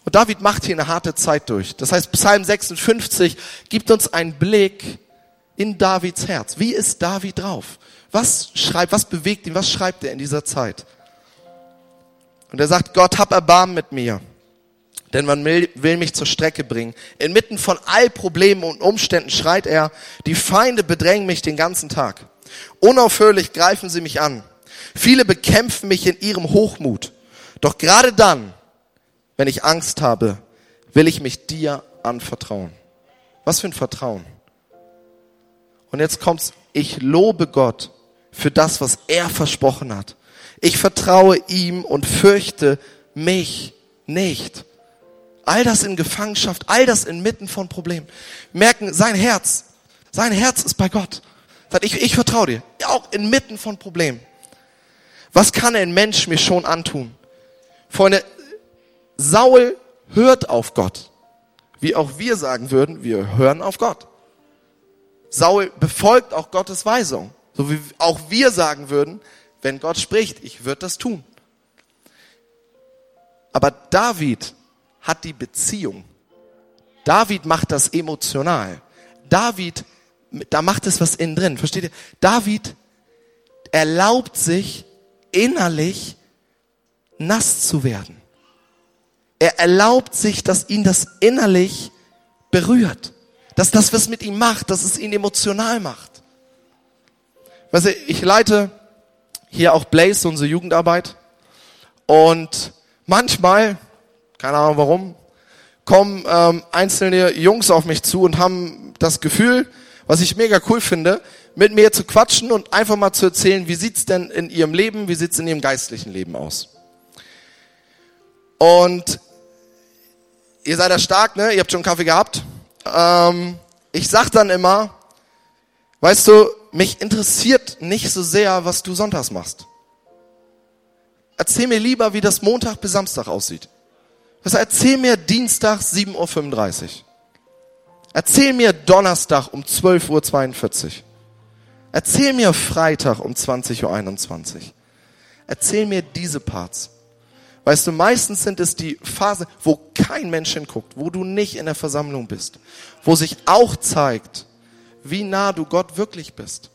[0.06, 1.76] Und David macht hier eine harte Zeit durch.
[1.76, 3.36] Das heißt, Psalm 56
[3.68, 4.98] gibt uns einen Blick
[5.56, 6.58] in Davids Herz.
[6.58, 7.78] Wie ist David drauf?
[8.10, 10.86] Was schreibt, was bewegt ihn, was schreibt er in dieser Zeit?
[12.50, 14.22] Und er sagt, Gott, hab Erbarmen mit mir.
[15.12, 16.94] Denn man will, mich zur Strecke bringen.
[17.18, 19.92] Inmitten von all Problemen und Umständen schreit er,
[20.24, 22.29] die Feinde bedrängen mich den ganzen Tag.
[22.80, 24.42] Unaufhörlich greifen sie mich an.
[24.94, 27.12] Viele bekämpfen mich in ihrem Hochmut.
[27.60, 28.52] Doch gerade dann,
[29.36, 30.38] wenn ich Angst habe,
[30.92, 32.72] will ich mich dir anvertrauen.
[33.44, 34.24] Was für ein Vertrauen.
[35.90, 37.90] Und jetzt kommt's, ich lobe Gott
[38.32, 40.16] für das, was er versprochen hat.
[40.60, 42.78] Ich vertraue ihm und fürchte
[43.14, 43.74] mich
[44.06, 44.64] nicht.
[45.44, 48.06] All das in Gefangenschaft, all das inmitten von Problemen.
[48.52, 49.64] Merken, sein Herz,
[50.12, 51.22] sein Herz ist bei Gott.
[51.70, 54.20] Sagt, ich, ich vertraue dir, auch inmitten von Problemen.
[55.32, 57.14] Was kann ein Mensch mir schon antun?
[57.88, 58.24] Freunde,
[59.16, 59.76] Saul
[60.08, 61.10] hört auf Gott.
[61.78, 64.06] Wie auch wir sagen würden, wir hören auf Gott.
[65.30, 67.30] Saul befolgt auch Gottes Weisung.
[67.54, 69.20] So wie auch wir sagen würden,
[69.62, 71.24] wenn Gott spricht, ich würde das tun.
[73.52, 74.54] Aber David
[75.00, 76.04] hat die Beziehung.
[77.04, 78.80] David macht das emotional.
[79.28, 79.84] David,
[80.50, 81.58] da macht es was innen drin.
[81.58, 81.90] Versteht ihr?
[82.20, 82.76] David
[83.72, 84.84] erlaubt sich
[85.32, 86.16] innerlich
[87.18, 88.20] nass zu werden.
[89.38, 91.90] Er erlaubt sich, dass ihn das innerlich
[92.50, 93.12] berührt
[93.60, 96.22] dass das was mit ihm macht, dass es ihn emotional macht.
[97.72, 98.70] Weißt du, ich leite
[99.48, 101.16] hier auch Blaze, unsere Jugendarbeit.
[102.06, 102.72] Und
[103.04, 103.76] manchmal,
[104.38, 105.14] keine Ahnung warum,
[105.84, 109.68] kommen ähm, einzelne Jungs auf mich zu und haben das Gefühl,
[110.10, 111.22] was ich mega cool finde,
[111.54, 115.08] mit mir zu quatschen und einfach mal zu erzählen, wie sieht's denn in ihrem Leben,
[115.08, 116.70] wie sieht's in ihrem geistlichen Leben aus.
[118.58, 119.20] Und
[120.64, 121.52] ihr seid ja stark, ne?
[121.52, 122.42] Ihr habt schon Kaffee gehabt
[122.84, 123.58] ähm,
[123.92, 124.94] ich sag dann immer,
[126.00, 129.66] weißt du, mich interessiert nicht so sehr, was du sonntags machst.
[131.36, 133.68] Erzähl mir lieber, wie das Montag bis Samstag aussieht.
[134.44, 136.88] Also erzähl mir Dienstag 7.35 Uhr.
[138.12, 140.90] Erzähl mir Donnerstag um 12.42 Uhr.
[141.92, 144.60] Erzähl mir Freitag um 20.21 Uhr.
[145.46, 146.90] Erzähl mir diese Parts.
[147.64, 151.66] Weißt du, meistens sind es die Phasen, wo kein Mensch hinguckt, wo du nicht in
[151.66, 152.58] der Versammlung bist,
[153.04, 154.46] wo sich auch zeigt,
[155.04, 156.70] wie nah du Gott wirklich bist.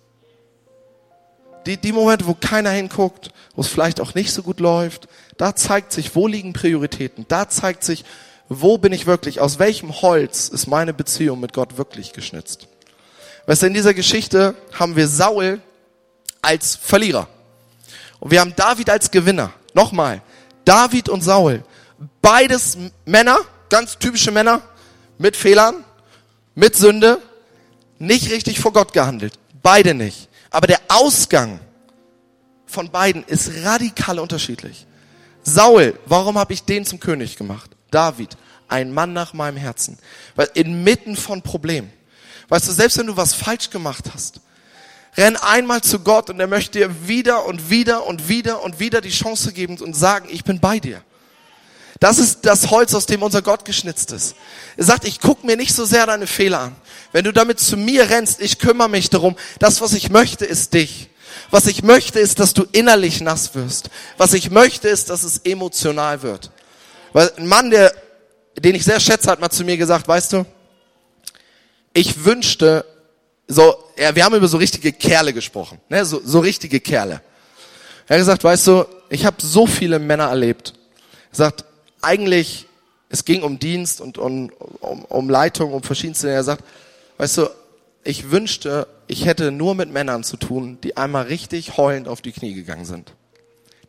[1.66, 5.56] Die, die Momente, wo keiner hinguckt, wo es vielleicht auch nicht so gut läuft, da
[5.56, 8.06] zeigt sich, wo liegen Prioritäten, da zeigt sich,
[8.50, 12.68] wo bin ich wirklich, aus welchem Holz ist meine Beziehung mit Gott wirklich geschnitzt.
[13.48, 15.62] Weißt du, in dieser Geschichte haben wir Saul
[16.42, 17.28] als Verlierer.
[18.20, 19.52] Und wir haben David als Gewinner.
[19.74, 20.22] Nochmal,
[20.64, 21.64] David und Saul,
[22.22, 23.38] beides Männer,
[23.70, 24.62] ganz typische Männer,
[25.18, 25.84] mit Fehlern,
[26.56, 27.20] mit Sünde,
[28.00, 29.34] nicht richtig vor Gott gehandelt.
[29.62, 30.30] Beide nicht.
[30.50, 31.60] Aber der Ausgang
[32.66, 34.86] von beiden ist radikal unterschiedlich.
[35.44, 37.75] Saul, warum habe ich den zum König gemacht?
[37.96, 38.36] David,
[38.68, 39.98] ein Mann nach meinem Herzen.
[40.36, 41.92] Weil inmitten von Problemen.
[42.50, 44.42] Weißt du, selbst wenn du was falsch gemacht hast,
[45.18, 49.00] Renn einmal zu Gott und er möchte dir wieder und wieder und wieder und wieder
[49.00, 51.02] die Chance geben und sagen, ich bin bei dir.
[52.02, 54.36] Das ist das Holz, aus dem unser Gott geschnitzt ist.
[54.76, 56.76] Er sagt, ich guck mir nicht so sehr deine Fehler an.
[57.14, 59.38] Wenn du damit zu mir rennst, ich kümmere mich darum.
[59.60, 61.10] Das, was ich möchte, ist dich.
[61.50, 63.90] Was ich möchte, ist, dass du innerlich nass wirst.
[64.18, 66.52] Was ich möchte, ist, dass es emotional wird.
[67.16, 67.94] Weil ein Mann, der,
[68.60, 70.46] den ich sehr schätze, hat mal zu mir gesagt, weißt du,
[71.94, 72.84] ich wünschte,
[73.48, 77.22] so, ja, wir haben über so richtige Kerle gesprochen, ne, so, so richtige Kerle.
[78.08, 80.74] Er hat gesagt, weißt du, ich habe so viele Männer erlebt.
[81.32, 81.64] Er sagt,
[82.02, 82.68] eigentlich,
[83.08, 84.52] es ging um Dienst und um,
[84.82, 86.30] um, um Leitung, um verschiedenste.
[86.30, 86.66] Er sagt,
[87.18, 87.50] weißt du,
[88.04, 92.34] ich wünschte, ich hätte nur mit Männern zu tun, die einmal richtig heulend auf die
[92.34, 93.14] Knie gegangen sind.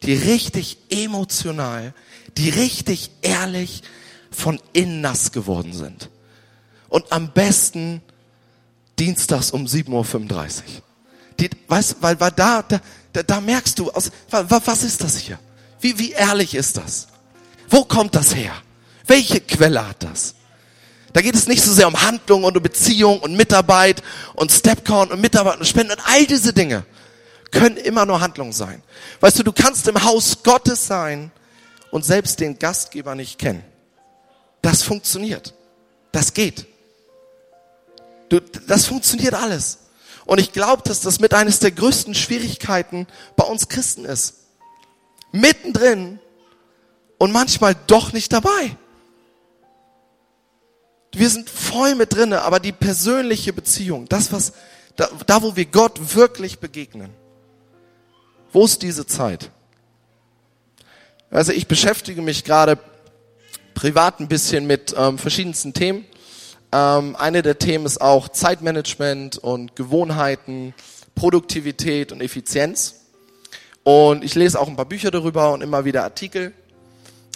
[0.05, 1.93] Die richtig emotional,
[2.37, 3.83] die richtig ehrlich
[4.31, 6.11] von innen nass geworden sind.
[6.89, 8.03] Und am besten
[8.99, 10.03] dienstags um 7.35 Uhr.
[11.41, 12.81] Die, weißt, weil, weil da, da,
[13.23, 15.39] da, merkst du, aus, was ist das hier?
[15.81, 17.09] Wie, wie ehrlich ist das?
[17.69, 18.53] Wo kommt das her?
[19.07, 20.35] Welche Quelle hat das?
[21.13, 24.03] Da geht es nicht so sehr um Handlung und um Beziehung und Mitarbeit
[24.35, 26.85] und Stepcount und Mitarbeit und Spenden und all diese Dinge
[27.51, 28.83] können immer nur Handlung sein.
[29.21, 31.31] Weißt du, du kannst im Haus Gottes sein
[31.97, 33.65] und selbst den Gastgeber nicht kennen.
[34.61, 35.55] Das funktioniert.
[36.13, 36.67] Das geht.
[38.29, 39.79] Du, das funktioniert alles.
[40.27, 44.41] Und ich glaube, dass das mit eines der größten Schwierigkeiten bei uns Christen ist.
[45.33, 46.19] Mittendrin
[47.17, 48.77] und manchmal doch nicht dabei.
[51.15, 54.53] Wir sind voll mit drinne, aber die persönliche Beziehung, das was,
[54.97, 57.09] da, da wo wir Gott wirklich begegnen.
[58.53, 59.51] Wo ist diese Zeit?
[61.31, 62.79] Also ich beschäftige mich gerade
[63.75, 66.05] privat ein bisschen mit ähm, verschiedensten Themen.
[66.73, 70.75] Ähm, eine der Themen ist auch Zeitmanagement und Gewohnheiten,
[71.15, 73.07] Produktivität und Effizienz.
[73.83, 76.53] Und ich lese auch ein paar Bücher darüber und immer wieder Artikel.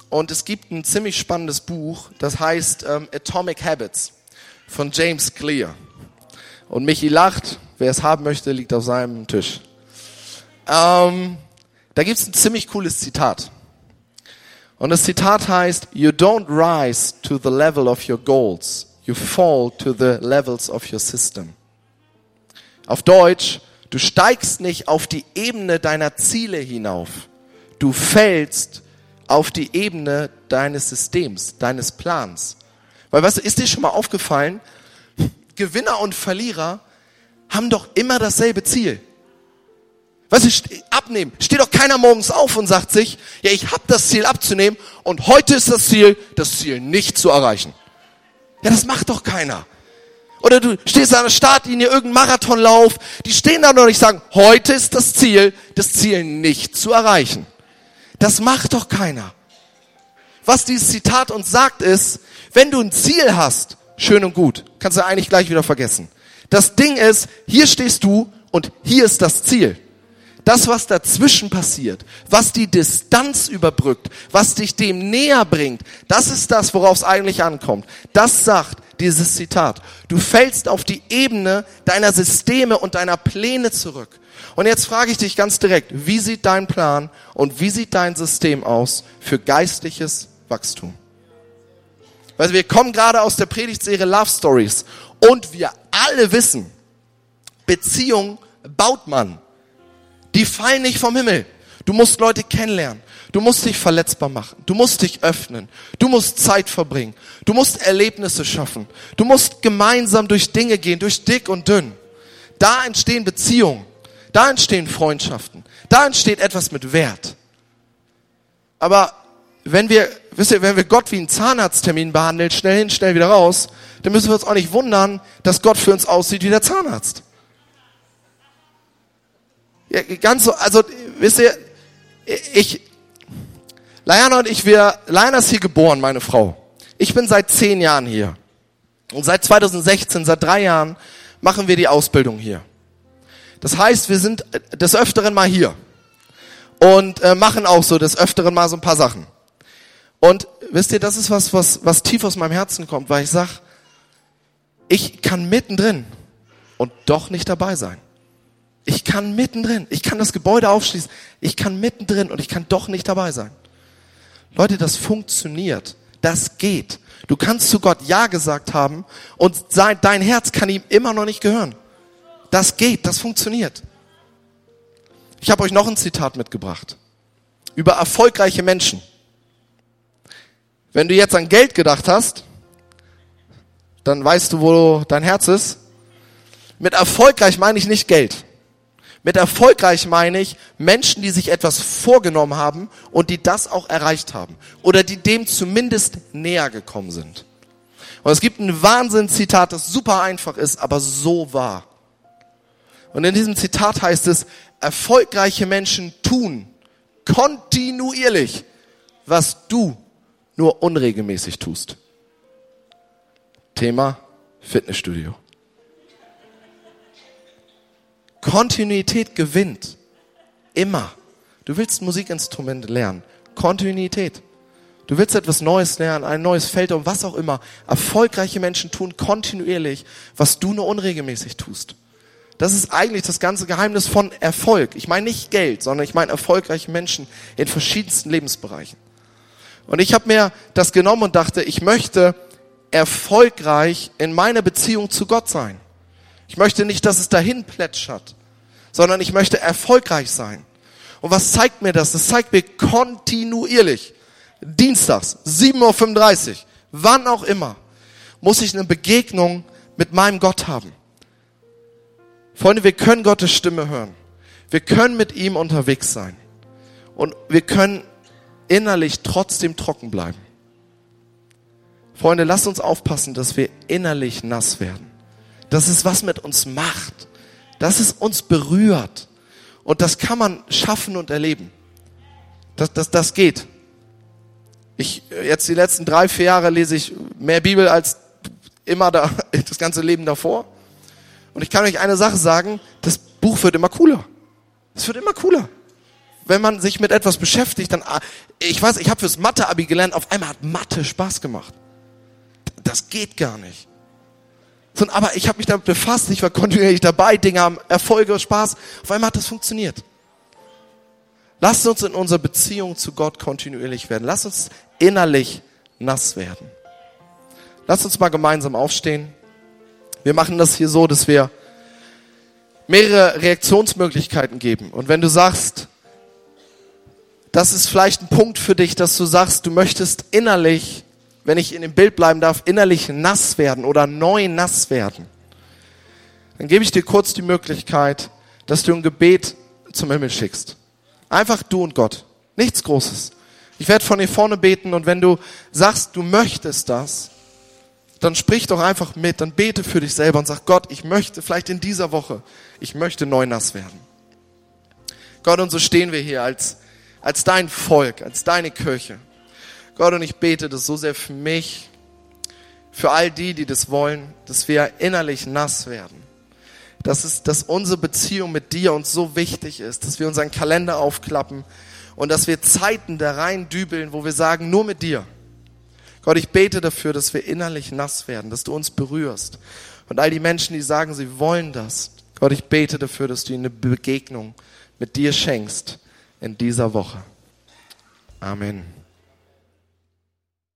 [0.09, 4.13] Und es gibt ein ziemlich spannendes Buch, das heißt ähm, Atomic Habits
[4.67, 5.75] von James Clear.
[6.69, 9.61] Und Michi lacht, wer es haben möchte, liegt auf seinem Tisch.
[10.69, 11.39] Ähm,
[11.95, 13.51] da gibt es ein ziemlich cooles Zitat.
[14.81, 19.71] Und das Zitat heißt, You don't rise to the level of your goals you fall
[19.79, 21.53] to the levels of your system.
[22.87, 27.29] Auf Deutsch, du steigst nicht auf die Ebene deiner Ziele hinauf.
[27.79, 28.83] Du fällst
[29.27, 32.57] auf die Ebene deines Systems, deines Plans.
[33.11, 34.61] Weil was ist dir schon mal aufgefallen?
[35.57, 36.81] Gewinner und Verlierer
[37.49, 39.01] haben doch immer dasselbe Ziel.
[40.31, 41.33] Was ist abnehmen?
[41.41, 45.27] Steht doch keiner morgens auf und sagt sich, ja, ich habe das Ziel abzunehmen und
[45.27, 47.75] heute ist das Ziel, das Ziel nicht zu erreichen.
[48.63, 49.67] Ja, das macht doch keiner.
[50.41, 52.95] Oder du stehst an der Startlinie, irgendein Marathonlauf,
[53.27, 57.45] die stehen da noch nicht sagen, heute ist das Ziel, das Ziel nicht zu erreichen.
[58.21, 59.35] Das macht doch keiner.
[60.45, 62.21] Was dieses Zitat uns sagt ist,
[62.53, 66.09] wenn du ein Ziel hast, schön und gut, kannst du eigentlich gleich wieder vergessen.
[66.49, 69.77] Das Ding ist, hier stehst du und hier ist das Ziel.
[70.45, 76.51] Das, was dazwischen passiert, was die Distanz überbrückt, was dich dem näher bringt, das ist
[76.51, 77.87] das, worauf es eigentlich ankommt.
[78.13, 79.83] Das sagt dieses Zitat.
[80.09, 84.21] Du fällst auf die Ebene deiner Systeme und deiner Pläne zurück.
[84.57, 88.17] Und jetzt frage ich dich ganz direkt, wie sieht dein Plan und wie sieht dein
[88.17, 90.95] System aus für geistliches Wachstum?
[92.37, 94.85] Weil wir kommen gerade aus der Predigtserie Love Stories
[95.29, 96.71] und wir alle wissen,
[97.67, 98.39] Beziehung
[98.77, 99.39] baut man
[100.35, 101.47] die fallen nicht vom Himmel.
[101.85, 103.03] Du musst Leute kennenlernen.
[103.33, 104.57] Du musst dich verletzbar machen.
[104.67, 105.69] Du musst dich öffnen.
[105.99, 107.15] Du musst Zeit verbringen.
[107.45, 108.87] Du musst Erlebnisse schaffen.
[109.17, 111.93] Du musst gemeinsam durch Dinge gehen, durch dick und dünn.
[112.59, 113.85] Da entstehen Beziehungen.
[114.33, 115.65] Da entstehen Freundschaften.
[115.89, 117.37] Da entsteht etwas mit Wert.
[118.79, 119.13] Aber
[119.65, 123.29] wenn wir, wisst ihr, wenn wir Gott wie einen Zahnarzttermin behandeln, schnell hin, schnell wieder
[123.29, 123.69] raus,
[124.03, 127.23] dann müssen wir uns auch nicht wundern, dass Gott für uns aussieht wie der Zahnarzt.
[129.91, 130.83] Ja, ganz so, also,
[131.19, 131.53] wisst ihr,
[132.55, 132.81] ich,
[134.05, 136.57] Leana und ich, wir, Leana ist hier geboren, meine Frau.
[136.97, 138.37] Ich bin seit zehn Jahren hier.
[139.13, 140.97] Und seit 2016, seit drei Jahren,
[141.41, 142.63] machen wir die Ausbildung hier.
[143.61, 145.75] Das heißt, wir sind des Öfteren mal hier.
[146.79, 149.27] Und äh, machen auch so des Öfteren mal so ein paar Sachen.
[150.21, 153.31] Und wisst ihr, das ist was, was, was tief aus meinem Herzen kommt, weil ich
[153.31, 153.61] sag,
[154.89, 156.05] ich kann mittendrin
[156.79, 157.99] und doch nicht dabei sein.
[158.91, 161.09] Ich kann mittendrin, ich kann das Gebäude aufschließen,
[161.41, 163.53] ich kann mittendrin und ich kann doch nicht dabei sein.
[164.57, 165.95] Leute, das funktioniert.
[166.23, 166.99] Das geht.
[167.29, 169.05] Du kannst zu Gott Ja gesagt haben
[169.37, 171.77] und sein, dein Herz kann ihm immer noch nicht gehören.
[172.51, 173.85] Das geht, das funktioniert.
[175.41, 176.97] Ich habe euch noch ein Zitat mitgebracht
[177.77, 179.01] über erfolgreiche Menschen.
[180.93, 182.43] Wenn du jetzt an Geld gedacht hast,
[184.03, 185.79] dann weißt du, wo dein Herz ist.
[186.81, 188.45] Mit erfolgreich meine ich nicht Geld.
[189.23, 194.33] Mit erfolgreich meine ich Menschen, die sich etwas vorgenommen haben und die das auch erreicht
[194.33, 194.57] haben.
[194.83, 197.45] Oder die dem zumindest näher gekommen sind.
[198.23, 201.87] Und es gibt ein Wahnsinnszitat, das super einfach ist, aber so wahr.
[203.13, 204.47] Und in diesem Zitat heißt es,
[204.81, 206.67] erfolgreiche Menschen tun
[207.25, 208.65] kontinuierlich,
[209.27, 209.97] was du
[210.57, 211.97] nur unregelmäßig tust.
[213.75, 214.19] Thema
[214.61, 215.35] Fitnessstudio.
[218.41, 219.97] Kontinuität gewinnt.
[220.75, 221.13] Immer.
[221.65, 223.23] Du willst Musikinstrumente lernen.
[223.55, 224.43] Kontinuität.
[225.07, 227.61] Du willst etwas Neues lernen, ein neues Feld und was auch immer.
[227.87, 230.05] Erfolgreiche Menschen tun kontinuierlich,
[230.37, 231.97] was du nur unregelmäßig tust.
[232.59, 234.91] Das ist eigentlich das ganze Geheimnis von Erfolg.
[234.95, 237.27] Ich meine nicht Geld, sondern ich meine erfolgreiche Menschen
[237.57, 238.99] in verschiedensten Lebensbereichen.
[239.87, 242.37] Und ich habe mir das genommen und dachte, ich möchte
[242.91, 245.81] erfolgreich in meiner Beziehung zu Gott sein.
[246.51, 248.35] Ich möchte nicht, dass es dahin plätschert,
[248.91, 250.67] sondern ich möchte erfolgreich sein.
[251.21, 252.11] Und was zeigt mir das?
[252.11, 254.15] Das zeigt mir kontinuierlich,
[254.61, 256.57] dienstags, 7.35 Uhr,
[256.91, 257.77] wann auch immer,
[258.41, 259.63] muss ich eine Begegnung
[259.97, 260.93] mit meinem Gott haben.
[262.57, 264.13] Freunde, wir können Gottes Stimme hören.
[264.71, 266.37] Wir können mit ihm unterwegs sein.
[267.15, 268.03] Und wir können
[268.67, 270.39] innerlich trotzdem trocken bleiben.
[272.13, 275.10] Freunde, lasst uns aufpassen, dass wir innerlich nass werden
[275.71, 277.29] dass es was mit uns macht,
[277.79, 279.29] dass es uns berührt.
[279.85, 281.73] Und das kann man schaffen und erleben.
[282.77, 283.67] Das, das, das geht.
[284.97, 288.19] Ich, jetzt die letzten drei, vier Jahre lese ich mehr Bibel als
[288.85, 290.67] immer da, das ganze Leben davor.
[291.55, 294.25] Und ich kann euch eine Sache sagen, das Buch wird immer cooler.
[294.95, 295.69] Es wird immer cooler.
[296.45, 298.21] Wenn man sich mit etwas beschäftigt, dann, ah,
[298.59, 301.73] ich weiß, ich habe fürs Mathe-Abi gelernt, auf einmal hat Mathe Spaß gemacht.
[302.83, 303.90] Das geht gar nicht.
[304.95, 308.77] Sondern, aber ich habe mich damit befasst, ich war kontinuierlich dabei, Dinge haben Erfolge, Spaß.
[309.03, 310.03] Auf einmal hat das funktioniert.
[311.61, 314.25] Lasst uns in unserer Beziehung zu Gott kontinuierlich werden.
[314.25, 315.63] Lasst uns innerlich
[315.99, 316.71] nass werden.
[317.87, 319.33] Lasst uns mal gemeinsam aufstehen.
[320.25, 321.51] Wir machen das hier so, dass wir
[322.87, 324.91] mehrere Reaktionsmöglichkeiten geben.
[324.91, 325.89] Und wenn du sagst,
[327.53, 331.05] das ist vielleicht ein Punkt für dich, dass du sagst, du möchtest innerlich
[331.45, 335.27] wenn ich in dem Bild bleiben darf, innerlich nass werden oder neu nass werden,
[336.59, 338.31] dann gebe ich dir kurz die Möglichkeit,
[338.67, 339.57] dass du ein Gebet
[339.93, 340.77] zum Himmel schickst.
[341.29, 342.27] Einfach du und Gott.
[342.57, 343.33] Nichts Großes.
[343.79, 345.39] Ich werde von hier vorne beten und wenn du
[345.73, 347.31] sagst, du möchtest das,
[348.21, 351.41] dann sprich doch einfach mit, dann bete für dich selber und sag, Gott, ich möchte
[351.41, 352.43] vielleicht in dieser Woche,
[352.79, 353.99] ich möchte neu nass werden.
[355.43, 356.77] Gott, und so stehen wir hier als,
[357.23, 359.19] als dein Volk, als deine Kirche.
[360.01, 361.91] Gott, und ich bete das so sehr für mich,
[362.91, 366.17] für all die, die das wollen, dass wir innerlich nass werden.
[367.03, 370.97] Dass, es, dass unsere Beziehung mit dir uns so wichtig ist, dass wir unseren Kalender
[370.97, 371.67] aufklappen
[372.17, 375.27] und dass wir Zeiten da rein dübeln, wo wir sagen, nur mit dir.
[376.23, 379.59] Gott, ich bete dafür, dass wir innerlich nass werden, dass du uns berührst.
[380.09, 382.13] Und all die Menschen, die sagen, sie wollen das.
[382.39, 384.55] Gott, ich bete dafür, dass du ihnen eine Begegnung
[384.99, 385.99] mit dir schenkst
[386.41, 387.23] in dieser Woche.
[388.41, 389.00] Amen.